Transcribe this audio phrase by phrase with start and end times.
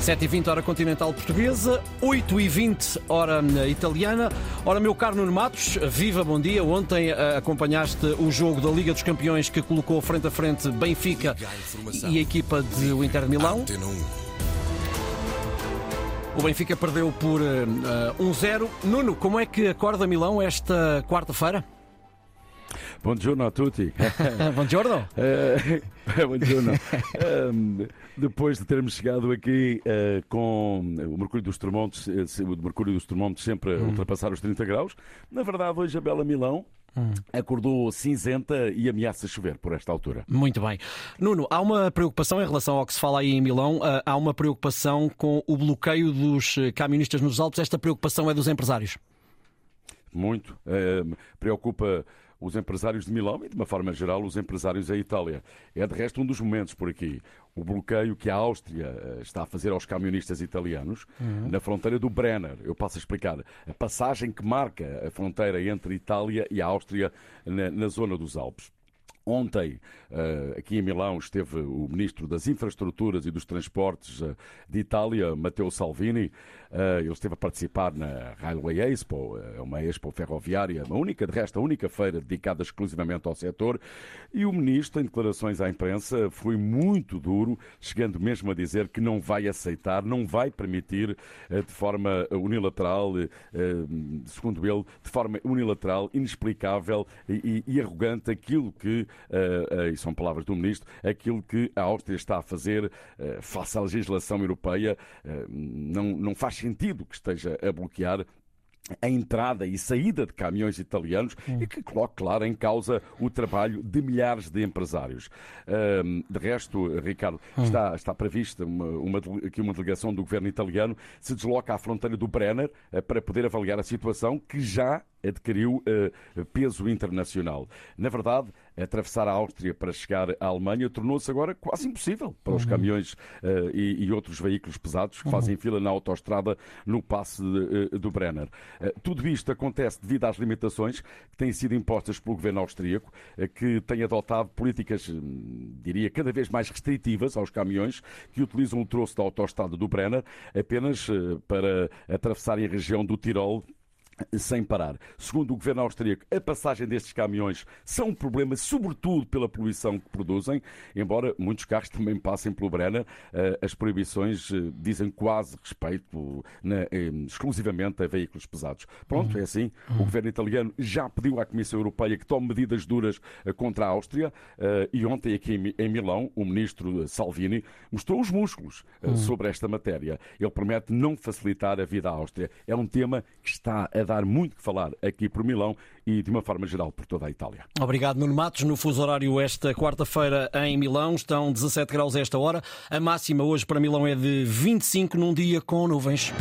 [0.00, 4.30] 7h20 hora continental portuguesa, 8h20 hora italiana.
[4.64, 6.62] Ora, meu caro Nuno Matos, viva, bom dia.
[6.62, 11.36] Ontem uh, acompanhaste o jogo da Liga dos Campeões que colocou frente a frente Benfica
[12.08, 13.64] e a equipa de o Inter de Milão.
[16.36, 18.68] O Benfica perdeu por uh, 1-0.
[18.82, 21.64] Nuno, como é que acorda Milão esta quarta-feira?
[23.04, 23.92] Buongiorno a tutti.
[24.54, 25.06] Buongiorno.
[25.14, 26.72] Uh, buongiorno.
[27.52, 33.04] Um, depois de termos chegado aqui uh, com o mercúrio dos termômetros, o mercúrio dos
[33.04, 33.88] termômetros sempre a hum.
[33.88, 34.96] ultrapassar os 30 graus,
[35.30, 36.64] na verdade hoje a bela Milão
[36.96, 37.12] Hum.
[37.32, 40.24] acordou cinzenta e ameaça chover por esta altura.
[40.28, 40.78] Muito bem.
[41.18, 44.32] Nuno, há uma preocupação em relação ao que se fala aí em Milão, há uma
[44.32, 47.58] preocupação com o bloqueio dos camionistas nos Alpes.
[47.58, 48.96] Esta preocupação é dos empresários?
[50.12, 50.56] Muito.
[50.64, 52.06] Uh, preocupa
[52.44, 55.42] os empresários de Milão e, de uma forma geral, os empresários da Itália.
[55.74, 57.20] É, de resto, um dos momentos por aqui.
[57.54, 61.48] O bloqueio que a Áustria eh, está a fazer aos camionistas italianos uhum.
[61.48, 62.58] na fronteira do Brenner.
[62.62, 63.38] Eu passo a explicar.
[63.66, 67.12] A passagem que marca a fronteira entre a Itália e a Áustria
[67.46, 68.73] na, na zona dos Alpes.
[69.26, 69.80] Ontem,
[70.10, 74.36] eh, aqui em Milão, esteve o Ministro das Infraestruturas e dos Transportes eh,
[74.68, 76.30] de Itália, Matteo Salvini.
[76.70, 81.58] Eh, ele esteve a participar na Railway Expo, uma expo ferroviária, a única, de resto,
[81.58, 83.80] a única feira dedicada exclusivamente ao setor.
[84.32, 89.00] E o Ministro, em declarações à imprensa, foi muito duro, chegando mesmo a dizer que
[89.00, 91.16] não vai aceitar, não vai permitir
[91.48, 93.12] de forma unilateral,
[94.26, 99.06] segundo ele, de forma unilateral, inexplicável e, arrogante aquilo que
[99.92, 102.90] e são palavras do Ministro, aquilo que a Áustria está a fazer uh,
[103.40, 104.96] face à legislação europeia
[105.48, 108.24] não, não faz sentido que esteja a bloquear
[109.00, 111.58] a entrada e saída de caminhões italianos hum.
[111.60, 115.30] e que coloca, claro, em causa o trabalho de milhares de empresários.
[116.28, 117.64] de resto, Ricardo, hum.
[117.64, 122.16] está, está prevista uma, uma, aqui uma delegação do governo italiano se desloca à fronteira
[122.16, 122.70] do Brenner
[123.06, 127.68] para poder avaliar a situação que já adquiriu uh, peso internacional.
[127.96, 132.64] Na verdade, atravessar a Áustria para chegar à Alemanha tornou-se agora quase impossível para os
[132.64, 132.70] uhum.
[132.70, 135.32] caminhões uh, e, e, outros veículos pesados que uhum.
[135.32, 138.48] fazem fila na autoestrada no passe de, uh, do Brenner.
[139.02, 143.12] tudo isto acontece devido às limitações que têm sido impostas pelo governo austríaco,
[143.54, 148.02] que tem adotado políticas, hum, diria, cada vez mais restritivas aos caminhões
[148.32, 150.24] que utilizam o troço da autoestrada do Brenner
[150.54, 151.08] apenas
[151.46, 153.64] para atravessarem a região do Tirol
[154.36, 154.96] sem parar.
[155.18, 160.08] Segundo o governo austríaco, a passagem destes caminhões são um problema, sobretudo pela poluição que
[160.08, 160.62] produzem,
[160.94, 163.06] embora muitos carros também passem pelo Brenner.
[163.32, 168.86] Eh, as proibições eh, dizem quase respeito na, eh, exclusivamente a veículos pesados.
[169.06, 169.40] Pronto, uhum.
[169.40, 169.70] é assim.
[169.90, 169.96] Uhum.
[169.96, 173.20] O governo italiano já pediu à Comissão Europeia que tome medidas duras
[173.56, 174.32] contra a Áustria
[174.92, 179.16] e ontem aqui em Milão, o ministro Salvini mostrou os músculos uhum.
[179.16, 180.18] sobre esta matéria.
[180.38, 182.50] Ele promete não facilitar a vida à Áustria.
[182.66, 185.76] É um tema que está dar muito que falar aqui por Milão
[186.06, 187.64] e, de uma forma geral, por toda a Itália.
[187.80, 188.62] Obrigado, Nuno Matos.
[188.62, 192.62] No fuso horário, esta quarta-feira em Milão, estão 17 graus a esta hora.
[192.90, 196.32] A máxima hoje para Milão é de 25 num dia com nuvens.